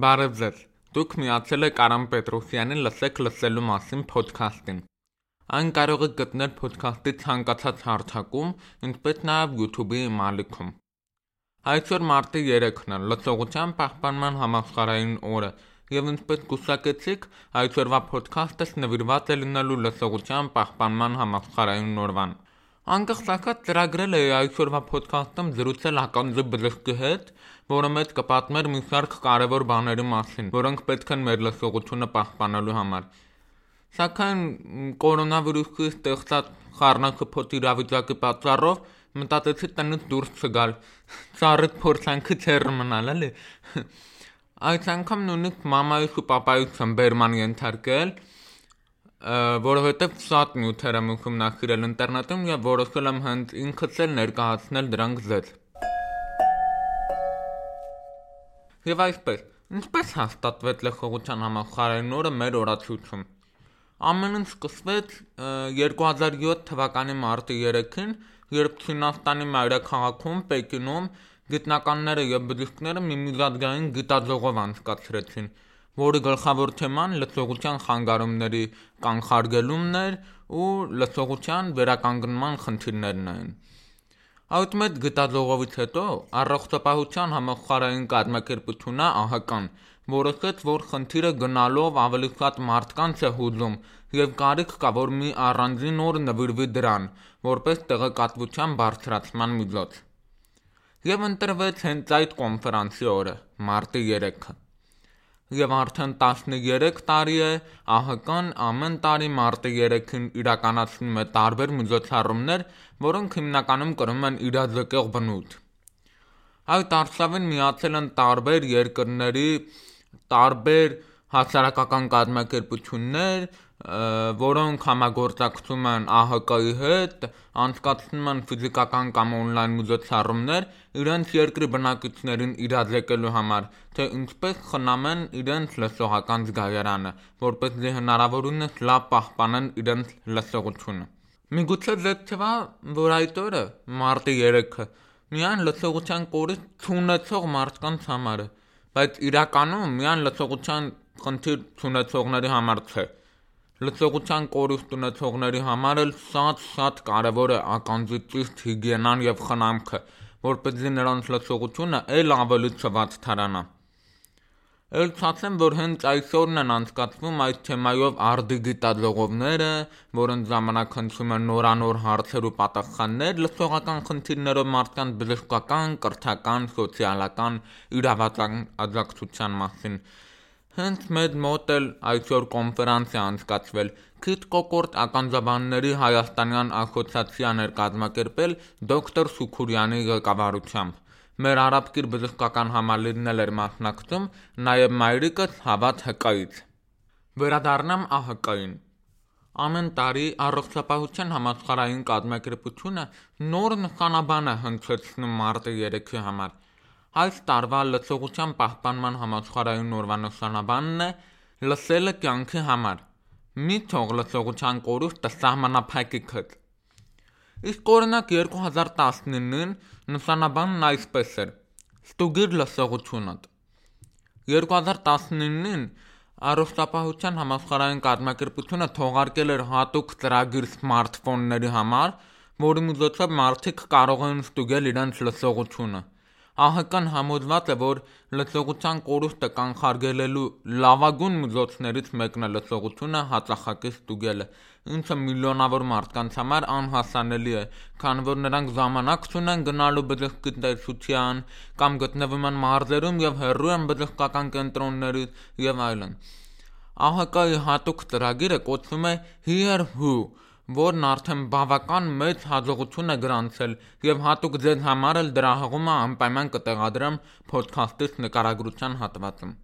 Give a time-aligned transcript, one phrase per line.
[0.00, 0.60] Բարև ձեզ։
[0.96, 4.78] Դուք միացել եք Արամ Պետրոսյանի Լսեք լսելու մասին ոդքասթին։
[5.58, 8.54] Այն կարող եք գտնել ոդքասթի ցանկացած հարթակում,
[8.88, 10.70] ինչպես նաև YouTube-ի իմ ալիքում։
[11.74, 15.50] Այսօր մարտի 3-ն է, լսողության պահպանման համաշխարհային օրը,
[15.98, 17.26] եւ ինչպես գուսակեցիք,
[17.64, 22.38] այսօրվա ոդքասթը նվիրված է լինելու լսողության պահպանման համաշխարհային օրվան։
[22.88, 27.26] Անկախ սակած ծրագրել էի այսօրվա ոդքասթում զրուցել ականջի բժշկի հետ,
[27.70, 33.10] որը մեծ կպատմեր մի շարք կարևոր բաների մասին, որոնք պետք են մեր լսողությունը պահպանելու համար։
[34.00, 34.42] Սակայն
[35.04, 38.82] կորոնավիրուսի ստեղծած խառնակփոթ իրավիճակի պատճառով
[39.20, 40.74] մտածեցի տնից դուրս չգալ։
[41.40, 43.30] Ծառից փորձանքի չեր մնալ, էլի։
[44.70, 48.10] Այս անգամ նույնիսկ մամայից ու պապայից եմ բերման ենթարկել,
[49.20, 55.50] որովհետև շատ նյութեր եմ ուսումնասիրել ինտերնետում եւ որոշել եմ հենց ինքս էլ ներկայացնել դրանք ձեզ։
[58.88, 59.42] Եվ այսպես,
[59.76, 63.26] ինչպես հաստատվեց լեխողության համախառային օրը մեր օրացույցում։
[64.10, 65.12] Ամեն ինչ սկսվեց
[65.76, 68.14] 2007 թվականի մարտի 3-ին,
[68.56, 71.10] երբ Չինաստանի մայրաքաղաքում Պեկինում
[71.52, 75.52] գիտնականները եւ բժիշկները մի միջազգային գիտաձողով անցկացրեցին,
[76.00, 78.62] որի գլխավոր թեման լսողության խանգարումների
[79.06, 80.16] կանխարգելումն էր
[80.60, 80.70] ու
[81.02, 83.50] լսողության վերականգնման խնդիրներն էին։
[84.58, 86.04] Այդ մեծ գտածողովից հետո
[86.40, 89.68] առողջապահության համախառային կազմակերպությունը ԱՀԿ-ն
[90.14, 93.76] որոշեց, որ խնդիրը գնալով ավելի շատ մարդկանց է հուզում
[94.20, 97.06] եւ կարիք կա, որ մի առանձին օր նվիրվի դրան,
[97.50, 100.00] որպես տեղեկատվության բարձրացման միջոց։
[101.12, 103.36] Եվ ընտրվեց հենց այդ կոնֆերանսի օրը՝
[103.70, 104.58] մարտի 3-ը
[105.58, 107.50] եւ արդեն 13 տարի է
[107.94, 112.64] ԱՀԿ-ն ամեն տարի մարտի 3-ին իրականացնում է տարբեր միջոցառումներ,
[113.06, 115.56] որոնք հիմնականում կրում են իրազեկող բնույթ։
[116.70, 119.48] Այդ արշավին միացել են տարբեր երկրների
[120.34, 120.94] տարբեր
[121.34, 123.48] հասարակական կազմակերպություններ,
[123.80, 127.22] որոնք համագործակցում են ԱՀԿ-ի հետ,
[127.64, 130.66] անցկացնում են ֆիզիկական կամ on-line միջոցառումներ
[131.00, 137.12] իրենց երկրի բնակիչներին իրազեկելու համար, թե ինչպես խնամեն իրենց լսողական զգայարանը,
[137.46, 141.06] որպեսզի հնարավորինս լավ պահպանեն իրենց լսողությունը։
[141.56, 142.50] Միգուցե ձեզ թվա,
[143.00, 143.62] որ այդ օրը
[144.02, 144.86] մարտի 3-ը
[145.40, 148.46] միայն լսողության կորից չունեցող մարդկանց համար է,
[148.98, 150.92] բայց իրականում միայն լսողության
[151.24, 153.06] խնդիր չունեցողների համար չէ
[153.86, 160.00] լծողության կորուստ ունեցողների համար էլ շատ-շատ կարևոր է ականջի ճիշտ հիգիենան եւ խնամքը,
[160.50, 163.62] որպեսզի նրանց լծողությունը ել ավելի չվատթարանա։
[165.00, 169.68] Էլ ցածեմ, որ հենց այսօրն են անցկացվում այդ թեմայով արդիգիտալողովները,
[170.20, 177.60] որոնց ժամանակ հնչում են նորանոր հարցեր ու պատասխաններ լսողական խնդիրներով մարդկանց բժշկական, կրթական, սոցիալական,
[178.00, 180.02] իրավական աջակցության մասին։
[180.78, 183.88] Հենց մեծ մոտ էլ այսօր կոնֆերանս է անցկացվել։
[184.26, 188.54] Քիթ կոկորտ ականջաբանների հայաստանյան ասոցիացիան էր կազմակերպել
[188.92, 191.00] դոկտոր Սուքուրյանի ղեկավարությամբ։
[191.46, 194.30] Մեր արաբկիր բժշկական համալիրն էլ էր մասնակցում,
[194.70, 196.62] նաև մայրիկս Հավատ ՀԿ-ից։
[197.42, 198.72] Վերադառնամ ԱՀԿ-ին։
[199.66, 203.04] Ամեն տարի առողջապահության համաշխարհային կազմակերպությունը
[203.54, 206.58] նոր նշանաբան է հնչեցնում մարտի 3-ի համար։
[207.18, 211.08] Այս տարվա լսողության պահպանման համաշխարհային օրվա նշանաբանն է
[211.70, 213.00] լսելը կյանքի համար։
[213.70, 216.52] Մի թող լսողության կորուստը սահմանափակի քդ։
[217.72, 219.72] Իսկ օրինակ 2019-ին
[220.16, 221.50] նշանաբանն այսպես էր.
[222.10, 223.50] Ստուգիր լսողությունդ։
[224.54, 225.84] 2019-ին
[226.50, 232.16] Առողջապահության համաշխարհային կազմակերպությունը թողարկել էր հատուկ ծրագիր սմարթֆոնների համար,
[232.70, 236.06] որի միջոցով մարդիկ կարող են ստուգել իրենց լսողությունը։
[236.60, 237.98] ԱՀԿ-ն համոզված է, որ
[238.38, 240.42] լսողության կորուստը կանխարգելելու
[240.84, 244.46] լավագույն միջոցներից մեկն է լսողությունը հաճախակի ստուգելը,
[244.96, 247.64] ինչը միլիոնավոր մարդկանց համար անհասանելի է,
[248.04, 251.42] քանի որ նրանք ժամանակ չունեն գնալու բժշկի տեսության
[251.80, 256.14] կամ գտնվում են մարզերում եւ հեռու են բժշկական կենտրոններից եւ այլն։
[257.00, 259.14] ԱՀԿ-ի հատուկ ծրագիրը կոչվում է
[259.48, 260.14] Hear Who
[260.76, 263.72] որն արդեն բավական մեծ հաջողություն է գրանցել
[264.08, 267.16] եւ հատուկ ձեզ համար էլ դրա հղումը անպայման կտեղադրեմ
[267.52, 269.54] ոդքասթից նկարագրության հատվածում։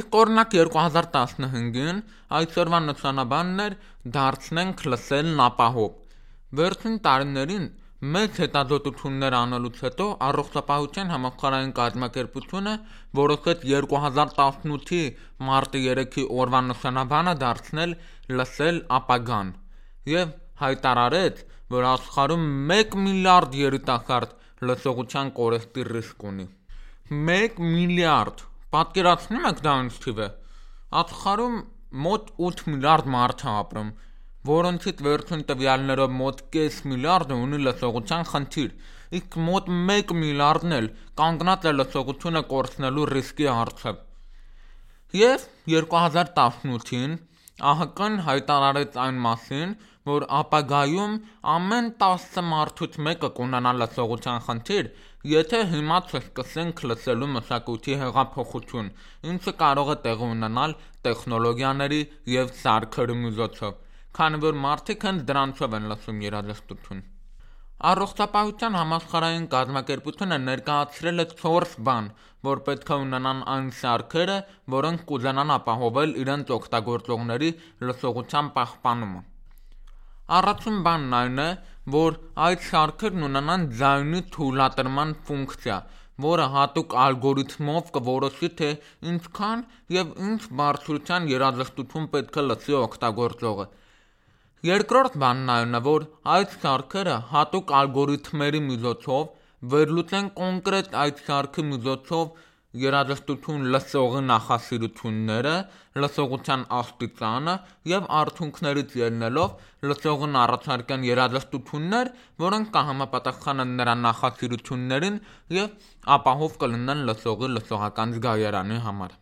[0.00, 2.02] Իսկ օրինակ 2015-ին
[2.38, 3.74] այսօրվա նշանաբանն էր
[4.16, 5.96] դարձնենք լսելն ապահով։
[6.60, 7.66] Վերջին տարիներին
[8.14, 12.72] մեծ հետազոտություններ անելուց հետո առողջապահության համախառային կազմակերպությունը
[13.18, 15.02] որոշեց 2018-ի
[15.48, 17.94] մարտի 3-ի օրվա նշանաբանը դարձնել
[18.40, 19.52] լսել ապագան
[20.10, 20.32] եւ
[20.62, 21.42] հայտարարեց,
[21.76, 22.46] որ աշխարհում
[22.78, 24.38] 1 միլիարդ երիտասարդ
[24.70, 26.48] լսողության կորեստի ռիսկ ունի։
[27.12, 30.26] 1 միլիարդ Պատկերացնում եք դա ինչ թիվ է։
[30.98, 31.56] Աշխարհում
[32.04, 33.90] մոտ 8 միլիարդ մարդ է ապրում,
[34.50, 38.70] որոնցից վերջին տվյալներով մոտ կես միլիարդը ունի լսողության խնդիր,
[39.18, 40.88] իսկ մոտ 1 միլիարդն էլ
[41.20, 44.00] կանգնած է լսողությունը կորցնելու ռիսկի առջև։
[45.20, 47.20] Եվ 2018-ին
[47.60, 49.76] ԱՀԿ-ն հայտարարեց այն մասին,
[50.08, 51.12] որ ապագայում
[51.52, 54.88] ամեն 10 մարդուց մեկը կունենա լսողության խնդիր,
[55.32, 58.90] եթե հիմա չսկսենք լսելու մշակույթի հեղափոխություն,
[59.32, 60.76] ինչը կարող է տեղի ունենալ
[61.06, 62.02] տեխնոլոգիաների
[62.34, 63.80] եւ սարքերի միջոցով,
[64.18, 67.08] քանի որ մարդիկ հենց դրանցով են լսում երաժշտություն։
[67.92, 72.10] Առողջապահության համաշխարհային կազմակերպությունը ներկայացրել է 4 բան,
[72.48, 74.38] որ պետք է ունենան այն սարքերը,
[74.76, 77.50] որոնք կուզենան ապահովել իրենց օգտագործողների
[77.88, 79.22] լսողության պահպանումը։
[80.38, 81.48] Առաջին բանն այն է,
[81.96, 85.78] որ այդ սարքերն ունենան ձայնի թույլատրման ֆունկցիա,
[86.26, 88.70] որը հատուկ ալգորիթմով կորոշի, թե
[89.12, 89.64] ինչքան
[89.96, 93.66] եւ ինչ բարձրության երաժշտություն պետք է լսի օգտագործողը։
[94.68, 99.24] Երկրորդ բանն այն է, որ այդ սարքերը հատուկ ալգորիթմերի միջոցով
[99.72, 102.30] վերլուծեն կոնկրետ այդ սարքի միջոցով
[102.80, 105.54] երաժշտություն լսողի նախասիրությունները,
[106.02, 107.54] լսողության աստիճանը
[107.90, 112.12] եւ արդյունքներից ելնելով լսողին առաջարկեն երաժշտություններ,
[112.44, 115.18] որոնք կհամապատասխանեն նրա նախասիրություններին
[115.58, 119.18] եւ ապահով կլինեն լսողի լսողական զգայարանի համար։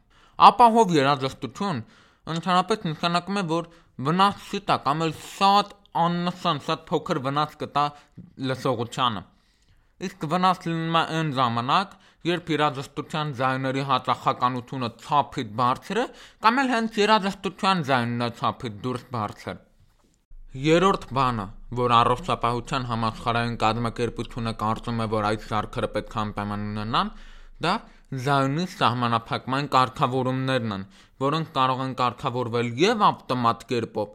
[0.50, 1.82] Ապահով երաժշտություն
[2.30, 3.68] ընդհանրապես նշանակում է, որ
[4.06, 7.84] վնաս չի տա կամ էլ շատ աննշան, շատ փոքր վնաս կտա
[8.50, 9.22] լսողությանը։
[10.06, 11.96] Իսկ վնաս լինում է այն ժամանակ,
[12.28, 16.04] երբ երաժշտության ձայների հաճախականությունը ցափից բարձր է,
[16.44, 19.60] կամ էլ հենց երաժշտության ձայնն է ցափից դուրս բարձր։
[20.50, 21.46] Երրորդ բանը,
[21.78, 27.12] որ առողջապահության համաշխարհային կազմակերպությունը կարծում է, որ այդ սարքերը պետք է անպայման ունենան,
[27.66, 27.74] դա
[28.24, 30.86] ձայնի սահմանափակման կարգավորումներն են,
[31.24, 34.08] որոնք կարող են կարգավորվել եւ ավտոմատ կերպով,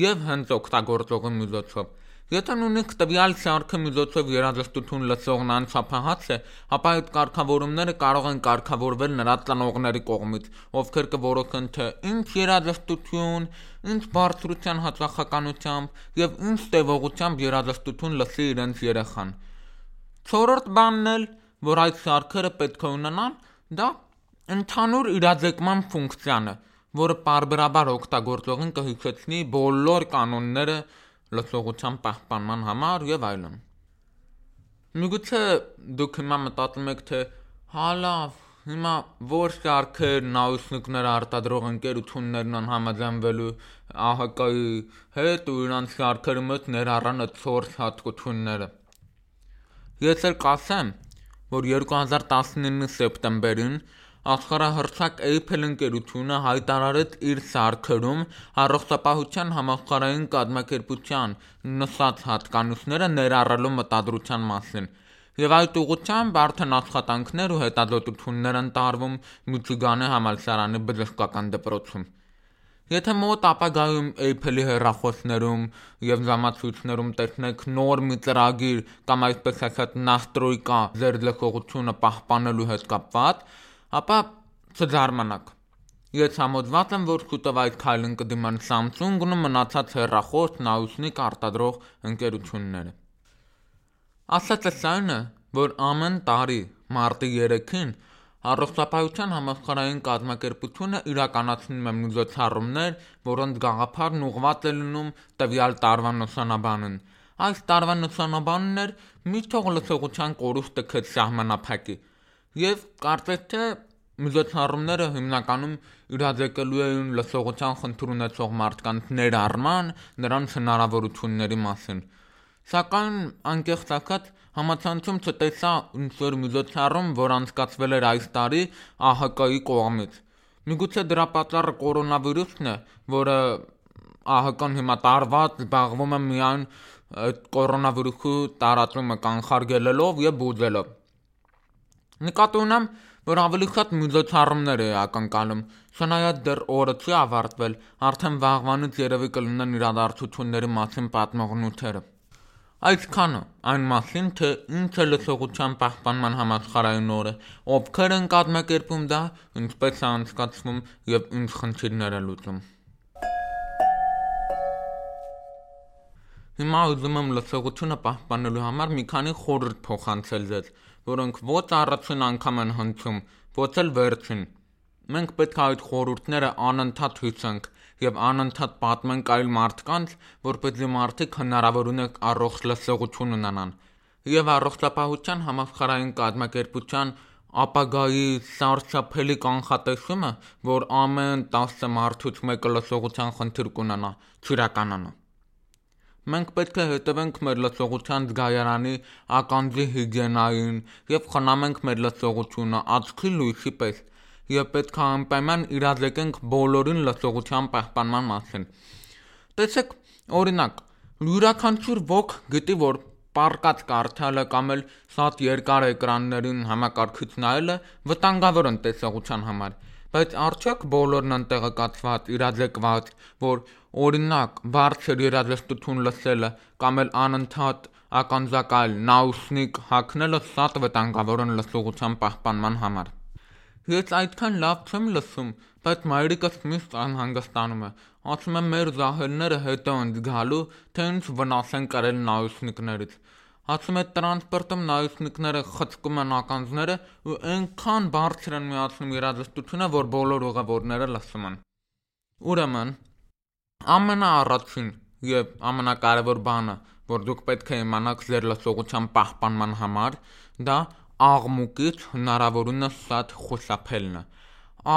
[0.00, 1.90] եւ հենց օգտագործողի միջոցով։
[2.30, 6.36] Եթե նույնիսկ տվյալ սարքը միջոցով երաժշտություն լսողն անչափահաս է,
[6.76, 10.46] ապա այդ կարգավորումները կարող են կարգավորվել նրա ծնողների կողմից,
[10.82, 13.48] ովքեր կորոշեն թե ինչ երաժշտություն,
[13.94, 19.34] ինչ բարձրության հաճախականությամբ եւ ինչ տևողությամբ երաժշտություն լսի իրենց երեխան։
[20.30, 21.28] Չորրորդ բանն էլ,
[21.66, 23.38] որ այդ սարքերը պետք է ունենան,
[23.74, 23.92] դա
[24.60, 26.58] ընդհանուր իրազեկման ֆունկցիան է,
[27.00, 30.76] որը parberabar օգտագործողին կհիշեցնի բոլոր կանոնները
[31.38, 33.58] լսողության պահպանման համար եւ այլն։
[35.00, 35.42] Միգուցե
[36.00, 37.20] դուք հիմա մտածում եք, թե
[37.74, 38.38] հա լավ,
[38.70, 38.94] հիմա
[39.30, 43.52] որ շարքեր նաուսնիկներ արտադրող ընկերություններն են համաձայնվելու
[43.90, 44.66] ԱՀԿ-ի
[45.20, 48.68] հետ ու իրանց շարքերի մեջ ներառան այդ source հատկությունները։
[50.10, 50.92] Ես էլ կասեմ,
[51.54, 53.80] որ 2019 սեպտեմբերին
[54.28, 58.18] Աշխարհահռչակ Apple ընկերությունը հայտարարեց իր սարքերում
[58.64, 61.36] Առողջապահության համաշխարհային կազմակերպության
[61.80, 64.88] նշած հատկանիշները ներառելու մտադրության մասին,
[65.40, 69.14] և այդ ուղղությամբ արդեն աշխատանքներ ու հետազոտություններ են տարվում
[69.54, 72.04] Միչիգանի համալսարանի բժշկական դպրոցում:
[72.90, 75.64] Եթե մոտ ապագայում Apple-ի հեռախոսներում
[76.10, 78.80] և ժամացույցերում տեսնեք նոր մի ծրագիր
[79.10, 83.44] կամ այսպես ասած, «նախտրոյկա» ձեր լսողությունը պահպանելու հետ կապված,
[83.98, 84.16] ապա
[84.78, 85.48] չզարմանաք։
[86.14, 91.80] Ես համոզված եմ, որ շուտով այդ քայլին կդիման Samsung-ն ու մնացած հեռախոս նաուսնիկ արտադրող
[92.10, 92.92] ընկերությունները։
[94.38, 95.18] Ասածս այն է,
[95.58, 96.60] որ ամեն տարի
[96.96, 97.90] մարտի 3-ին
[98.50, 102.94] Առողջապահության համաշխարհային կազմակերպությունը իրականացնում է միջոցառումներ,
[103.30, 105.10] որոնց գաղափարն ուղղված է լինում
[105.42, 106.94] տվյալ տարվա նշանաբանին։
[107.50, 108.94] Այս տարվա նշանաբանն էր՝
[109.34, 111.98] մի թող լսողության կորուստը քեզ սահմանափակի
[112.58, 113.64] եւ կարծես թե
[114.20, 115.74] միջոցառումները հիմնականում
[116.16, 119.92] իրազեկելու էին լսողության խնդիր ունեցող մարդկանց ներառման,
[120.24, 122.02] նրանց հնարավորությունների մասին։
[122.70, 123.16] Սակայն
[123.52, 124.26] անկեղծ ասած
[124.58, 128.62] համացանցում չտեսա ինչ-որ միջոցառում, որ անցկացվել էր այս տարի
[129.00, 130.20] ԱՀԿ-ի կողմից։
[130.70, 132.76] Միգուցե դրա պատճառը կորոնավիրուսն է,
[133.16, 133.38] որը
[134.30, 136.64] ԱՀԿ-ն հիմա տարված զբաղվում է միայն
[137.26, 140.96] այդ կորոնավիրուսի տարածումը կանխարգելելով եւ բուժելով։
[142.28, 142.86] Նկատի ունեմ,
[143.30, 145.60] որ ավելի շատ միջոցառումներ է ակնկալում,
[145.96, 147.76] չնայած դեռ օրը չի ավարտվել,
[148.08, 152.02] արդեն վաղվանից երևի կլինեն իրադարձությունների մասին պատմող նյութերը։
[152.90, 154.50] Այսքանը այն մասին, թե
[154.80, 157.34] ինչ է լսողության պահպանման համաշխարհային օրը,
[157.76, 159.22] ովքեր են կազմակերպում դա,
[159.62, 160.84] ինչպես է անցկացվում
[161.16, 162.62] եւ ինչ խնդիրներ է լուծում։
[166.60, 170.72] Հիմա ուզում եմ լսողությունը պահպանելու համար մի քանի խորհուրդ փոխանցել ձեզ
[171.08, 173.20] որոնք ոչ առաջին անգամ են հնչում,
[173.58, 174.42] ոչ էլ վերջին։
[175.14, 177.68] մենք պետք է այդ խորհուրդները անընդհատ հյուսենք
[178.04, 180.12] եւ անընդհատ պատմենք այլ մարդկանց,
[180.48, 183.72] որպեսզի մարդիկ հնարավորինս առողջ լսողություն ունենան։
[184.34, 187.14] Եվ առողջապահության համաշխարհային կազմակերպության
[187.64, 190.34] ապագայի սարսափելի կանխատեսումը,
[190.70, 194.12] որ ամեն 10 մարդուց մեկը լսողության խնդիր կունենա,
[194.46, 195.19] չիրականանա։
[196.30, 198.92] Մենք պետք է հետևենք մեր լսողության զգայարանի
[199.38, 200.78] ականջի հիգիենային
[201.14, 204.00] եւ խնամենք մեր լսողությունը աչքի լույսի պես
[204.54, 208.66] եւ պետք է անպայման իրազեկենք բոլորին լսողության պահպանման մասին։
[209.60, 209.94] Տեսեք,
[210.40, 210.82] օրինակ,
[211.30, 213.02] յուրաքանչյուր ոք գիտի, որ
[213.38, 214.82] պարկած կարդալը կամ էլ
[215.16, 217.76] շատ երկար էկրաններին համակարգիչ նայելը
[218.12, 219.78] վտանգավոր են տեսողության համար
[220.14, 223.10] բայց արդյոք բոլորն են տեղեկացված, իրազեկված,
[223.44, 223.60] որ
[223.98, 226.50] օրինակ բարձր երաժշտություն լսելը
[226.82, 227.88] կամ էլ անընդհատ
[228.20, 233.10] ականջակալ նաուսնիկ հագնելը շատ վտանգավոր են լսողության պահպանման համար։
[233.90, 235.50] Ես այդքան լավ չեմ լսում,
[235.86, 237.90] բայց մայրիկս միշտ անհանգստանում է։
[238.34, 240.62] Ասում է մեր զահելները հետո են գալու,
[240.94, 243.14] թե ինչ վնաս են կրել նաուսնիկներից։
[243.74, 246.96] Ասում է տրանսպորտում նայուսնիկները խցկում են ականջները
[247.30, 251.58] ու այնքան բարձր են միացնում երաժշտությունը, որ բոլոր ուղևորները լսում են։
[252.50, 252.92] Ուրեմն
[253.80, 254.88] ամենաառաջին
[255.30, 256.74] եւ ամենակարևոր բանը,
[257.12, 260.18] որ դուք պետք է իմանաք ձեր լսողության պահպանման համար,
[260.68, 260.76] դա
[261.30, 264.22] աղմուկից հնարավորինս շատ խուսափելն է։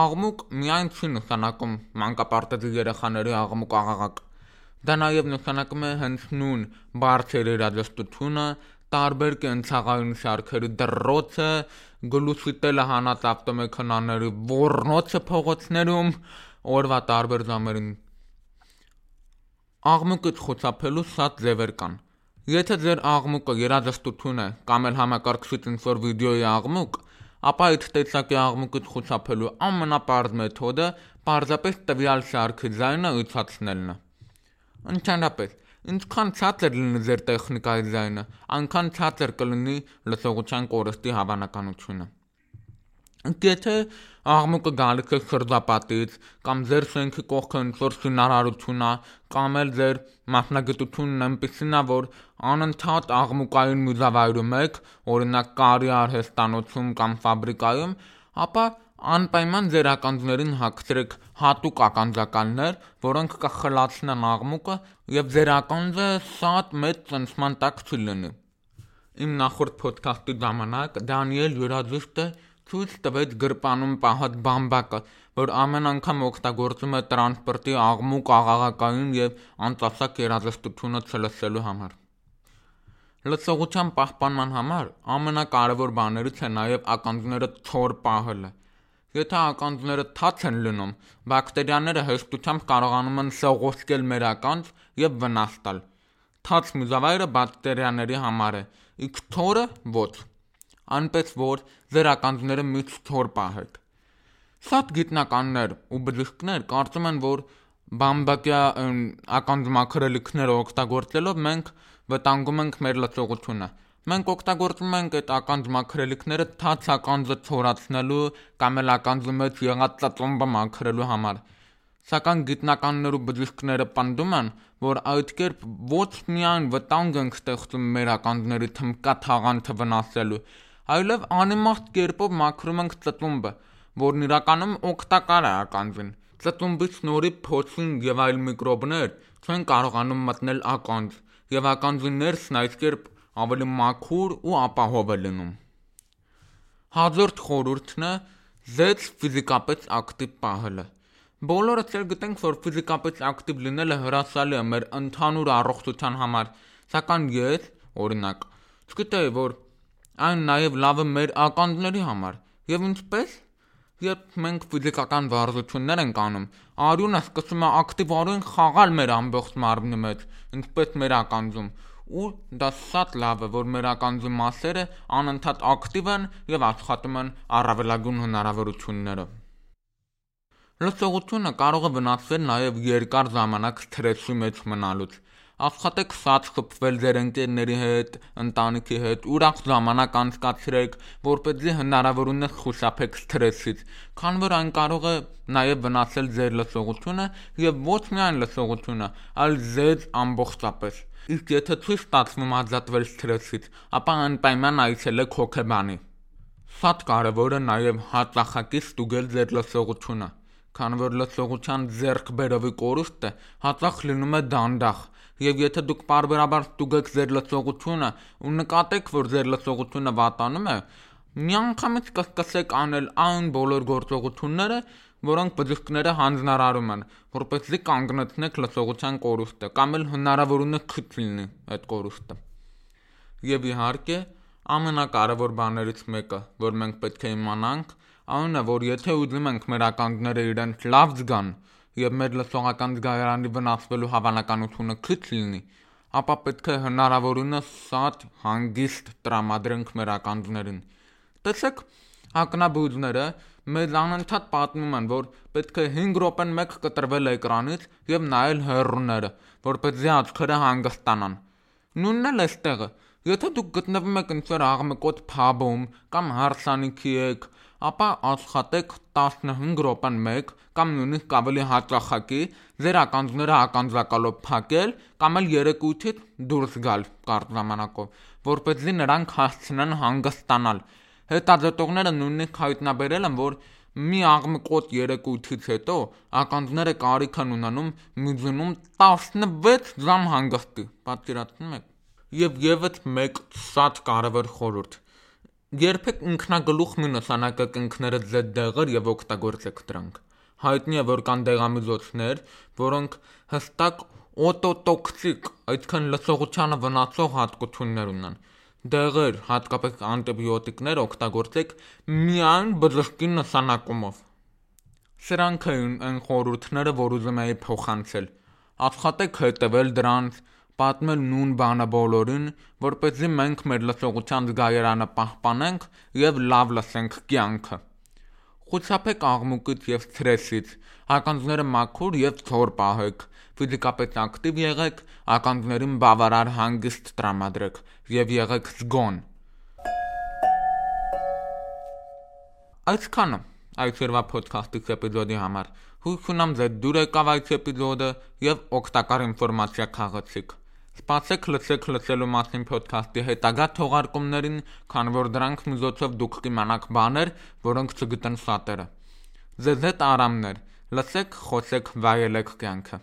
[0.04, 1.74] Աղմուկ միայն չի նշանակում
[2.04, 4.22] մանկապարտեզի երեխաների աղմուկ աղաղակ
[4.84, 6.64] Դա նաև նշանակում է հենց նույն
[7.02, 8.48] բարձր երաժշտությունը,
[8.96, 11.52] տարբեր կենցաղային շարքերի դրոցը,
[12.16, 16.12] գլուսիտելը հանած ավտոմեքենաների ոռնոցը փողոցներում,
[16.78, 17.88] օրվա տարբեր ժամերին։
[19.92, 21.96] Աղմուկից խոցափելու շատ ձևեր կան։
[22.54, 27.00] Եթե ձեր աղմուկը երաժշտություն է կամ էլ համակարգչից ինչ-որ վիդեոյի աղմուկ,
[27.52, 30.88] ապա այդ տեսակի աղմուկից խոցափելու ամենապարզ մեթոդը
[31.28, 33.98] պարզապես տվյալ շարքի ձայնը ըցացնելն է։
[34.96, 35.56] Ընդհանրապես,
[35.96, 38.28] ինչքան ցածր լինի ձեր տեխնիկայի ձայնը,
[38.60, 39.78] այնքան ցածր կլինի
[40.14, 42.12] լսողության կորստի հավանականությունը։
[43.24, 43.74] Եթե
[44.32, 46.16] աղմուկը գալիք է շրջապատից
[46.48, 48.90] կամ ձեր շենքի կողքը ինչ-որ շինարարություն է
[49.36, 50.00] կամ էլ ձեր
[50.36, 52.10] մասնագիտությունն այնպեսին է, որ
[52.52, 54.82] անընդհատ աղմուկային միջավայրում եք,
[55.16, 57.98] օրինակ կարի արհեստանոցում կամ ֆաբրիկայում,
[58.48, 58.66] ապա
[59.14, 64.80] անպայման ձեր ականջներին հագցրեք հատուկ ականջակալներ, որոնք կխլացնեն աղմուկը
[65.24, 68.32] եւ ձեր ականջը շատ մեծ ծնցման տակ չլինի։
[69.24, 72.26] Իմ նախորդ ոդքասթի ժամանակ Դանիել Յուրաձուստը
[72.72, 75.00] ցույց տվեց գրպանում պահած բամբակը,
[75.40, 81.96] որ ամեն անգամ օգտագործում է տրանսպորտի աղմուկ աղաղակային եւ անծասակ երաժշտությունը չլսելու համար։
[83.32, 88.50] Լսողության պահպանման համար ամենակարևոր բաներից է նաև ականջները ցոր պահելը։
[89.18, 90.92] Եթե ականջները թաց են լինում,
[91.34, 94.72] բակտերիաները հեշտությամբ կարողանում են սողոսկել մեր ականջ
[95.04, 95.82] եւ վնաս տալ։
[96.50, 98.64] Թաց միջավայրը բակտերիաների համար է,
[99.08, 99.66] իսկ թորը
[99.98, 100.14] ոչ։
[100.98, 101.64] Անպես որ
[101.96, 103.80] ձեր ականջները միշտ թոր պահեք։
[104.64, 107.46] Շատ գիտնականներ ու բժիշկներ կարծում են, որ
[108.04, 108.60] բամբակյա
[109.40, 111.72] ականջ մաքրելիքները օգտագործելով մենք
[112.14, 113.68] վտանգում ենք մեր լսողությունը։
[114.12, 118.24] Մենք օգտագործում ենք այդ ականջ մաքրելիքները թաց ականջը ցորացնելու
[118.64, 121.40] կամ էլ ականջի մեջ եղած ծածումբը մաքրելու համար։
[122.12, 124.50] Սակայն գիտնականներ ու բժիշկները պնդում են,
[124.84, 125.62] որ այդ կերպ
[125.94, 130.42] ոչ միայն վտանգ ենք ստեղծում մեր ականջների թմկա թաղանթը վնասելու,
[130.92, 133.52] այլև անիմաստ կերպով մաքրում ենք ծծումբը,
[134.04, 136.10] որն իրականում օգտակար է ականջին։
[136.44, 139.14] Ծծումբից նորի փոցին եւ այլ միկրոբներ
[139.44, 141.16] չեն կարողանում մտնել ականջ,
[141.56, 143.08] եւ ականջի ներսն այս կերպ
[143.44, 145.54] ավելի մաքուր ու ապահով է լինում։
[146.98, 148.12] Հաջորդ խորհուրդն է
[148.78, 150.86] զեց ֆիզիկապես ակտիվ պահելը։
[151.54, 156.52] Բոլորը ցեր գտենք, որ ֆիզիկապես ակտիվ լինելը հրաշալի է մեր ընդհանուր առողջության համար,
[156.94, 157.66] սակայն ես,
[158.04, 158.46] օրինակ,
[158.94, 159.58] չգիտեի, որ
[160.28, 162.40] այն նաև լավ է մեր ականջների համար։
[162.74, 163.40] Եվ ինչպես
[164.04, 166.46] երբ մենք ֆիզիկական վարժություններ ենք անում,
[166.88, 170.26] արյունը սկսում է ակտիվորեն խաղալ մեր ամբողջ մարմնի մեջ,
[170.58, 171.70] ինչպես մեր ականջում,
[172.22, 172.26] ու
[172.64, 174.84] դա շատ լավ է, որ մեր ականջի մասերը
[175.20, 179.32] անընդհատ ակտիվ են եւ աշխատում են առավելագույն հնարավորություններով։
[180.84, 185.14] Լսողությունը կարող է վնասվել նաև երկար ժամանակ սթրեսի մեջ մնալուց։
[185.64, 193.84] Աշխատեք շատ խփվել ձեր ընկերների հետ, ընտանիքի հետ, ուրախ ժամանակ անցկացրեք, որպեսզի հնարավորինս խուսափեք սթրեսից,
[194.20, 195.14] քան որ այն կարող է
[195.58, 197.28] նաև վնասել ձեր լսողությունը
[197.64, 199.10] եւ ոչ միայն լսողությունը,
[199.46, 201.00] այլ ձեզ ամբողջապես։
[201.38, 203.72] Իսկ եթե ցույց ստացվում ազատվել սթրեսից,
[204.04, 205.98] ապա անպայման այցելեք հոգեբանի։
[206.84, 210.28] Շատ կարևոր է նաև հաճախակի ստուգել ձեր լսողությունը,
[210.80, 213.30] քանի որ լսողության ձեռքբերովի կորուստը
[213.68, 215.04] հաճախ լինում է դանդաղ,
[215.44, 218.10] եւ եթե դուք parberabar ստուգեք ձեր լսողությունը
[218.44, 220.78] ու նկատեք, որ ձեր լսողությունը վատանում է,
[221.50, 224.78] միանգամից կսկսեք անել այն բոլոր գործողությունները,
[225.30, 227.04] որոնք բժիշկները հանձնարարում են,
[227.38, 231.46] որպեսզի կանգնեցնեք լսողության կորուստը կամ էլ հնարավորինս քիչ լինի
[231.76, 232.38] այդ կորուստը։
[233.54, 234.18] Եվ իհարկե,
[234.78, 237.96] ամենակարևոր բաներից մեկը, որ մենք պետք է իմանանք,
[238.38, 241.50] այն է, որ եթե ուզում ենք մեր ականդները իրենց լավ զգան
[242.02, 245.62] եւ մեր լսողական զգայարանի վնասվելու հավանականությունը քիչ լինի,
[246.20, 250.82] ապա պետք է հնարավորինս շատ հանգիստ տրամադրենք մեր ականդներին։
[251.48, 251.84] Տեսեք,
[252.44, 253.26] ակնաբույժները
[253.78, 259.32] մեզ անընդհատ պատմում են, որ պետք է 5 րոպեն մեկ կտրվել էկրանից եւ նայել հեռուները,
[259.70, 261.40] որպեսզի աչքերը հանգստանան։
[262.04, 262.88] Նույնն էլ էստեղը,
[263.24, 267.46] Եթե դուք գտնվում եք ինչ-որ աղմկոտ փաբում կամ հարսանիքի եք,
[267.90, 272.40] ապա աշխատեք 15 րոպեն մեկ կամ նույնիսկ ավելի հաճախակի
[272.86, 276.24] ձեր ականջները ականջակալով փակել կամ էլ երեկույթից
[276.54, 278.10] դուրս գալ կարճ ժամանակով,
[278.50, 280.84] որպեսզի նրանք հասցնեն հանգստանալ։
[281.34, 283.58] Հետազոտողները նույնիսկ հայտնաբերել են, որ
[283.94, 285.98] մի աղմկոտ երեկույթից հետո
[286.44, 288.76] ականջները կարիք են ունենում միզունում
[289.06, 291.90] 16 ժամ հանգստի։ Պատկերացնում եք
[292.34, 294.96] Եվ եւս մեկ շատ կարևոր խորհուրդ.
[295.82, 300.20] Երբեք ինքնագլուխ մի նշանակեք ինքներդ ձեր դեղեր եւ օգտագործեք դրանք։
[300.66, 302.42] Հայտնի է, որ կան դեղամիջոցներ,
[302.82, 303.16] որոնք
[303.54, 304.04] հստակ
[304.50, 308.38] օտոտոքսիկ, այսինքն լսողությանը վնասող հատկություններ ունեն։
[308.94, 311.76] Դեղեր, հատկապես անտիբիոտիկներ օգտագործեք
[312.22, 314.22] միայն բժշկի նշանակումով։
[315.26, 318.32] Սրանք են այն խորհուրդները, որ ուզում եի փոխանցել։
[318.94, 320.42] Աշխատեք հետևել դրանց,
[320.82, 322.46] պատմել նույն բանը բոլորին,
[322.86, 325.86] որպեսզի մենք մեր լսողության զգայարանը պահպանենք
[326.22, 327.80] եւ լավ լսենք կյանքը։
[328.74, 330.74] Խուսափեք աղմուկից եւ սթրեսից,
[331.18, 333.28] ականջները մաքուր եւ ցոր պահեք,
[333.60, 335.04] ֆիզիկապես ակտիվ եղեք,
[335.38, 337.80] ականջներին բավարար հանգիստ տրամադրեք
[338.18, 339.20] եւ եղեք զգոն։
[342.94, 343.40] Այսքանը
[343.84, 345.70] այսօրվա ոդքասթի էպիզոդի համար։
[346.04, 348.10] Հույս ունեմ ձեզ դուր եկավ այս էպիզոդը
[348.50, 350.58] եւ օգտակար ինֆորմացիա քաղեցիք։
[350.94, 354.60] Սպասեք լսեք լսելու մասին ոդքասթի հետագա թողարկումներին,
[354.94, 357.32] քանի որ դրանք միջոցով դուք կիմանաք բաներ,
[357.70, 358.86] որոնք չգիտեն շատերը։
[359.68, 360.62] Ձեզ հետ արամներ։
[361.00, 363.02] Լսեք, խոսեք, վայելեք կյանքը։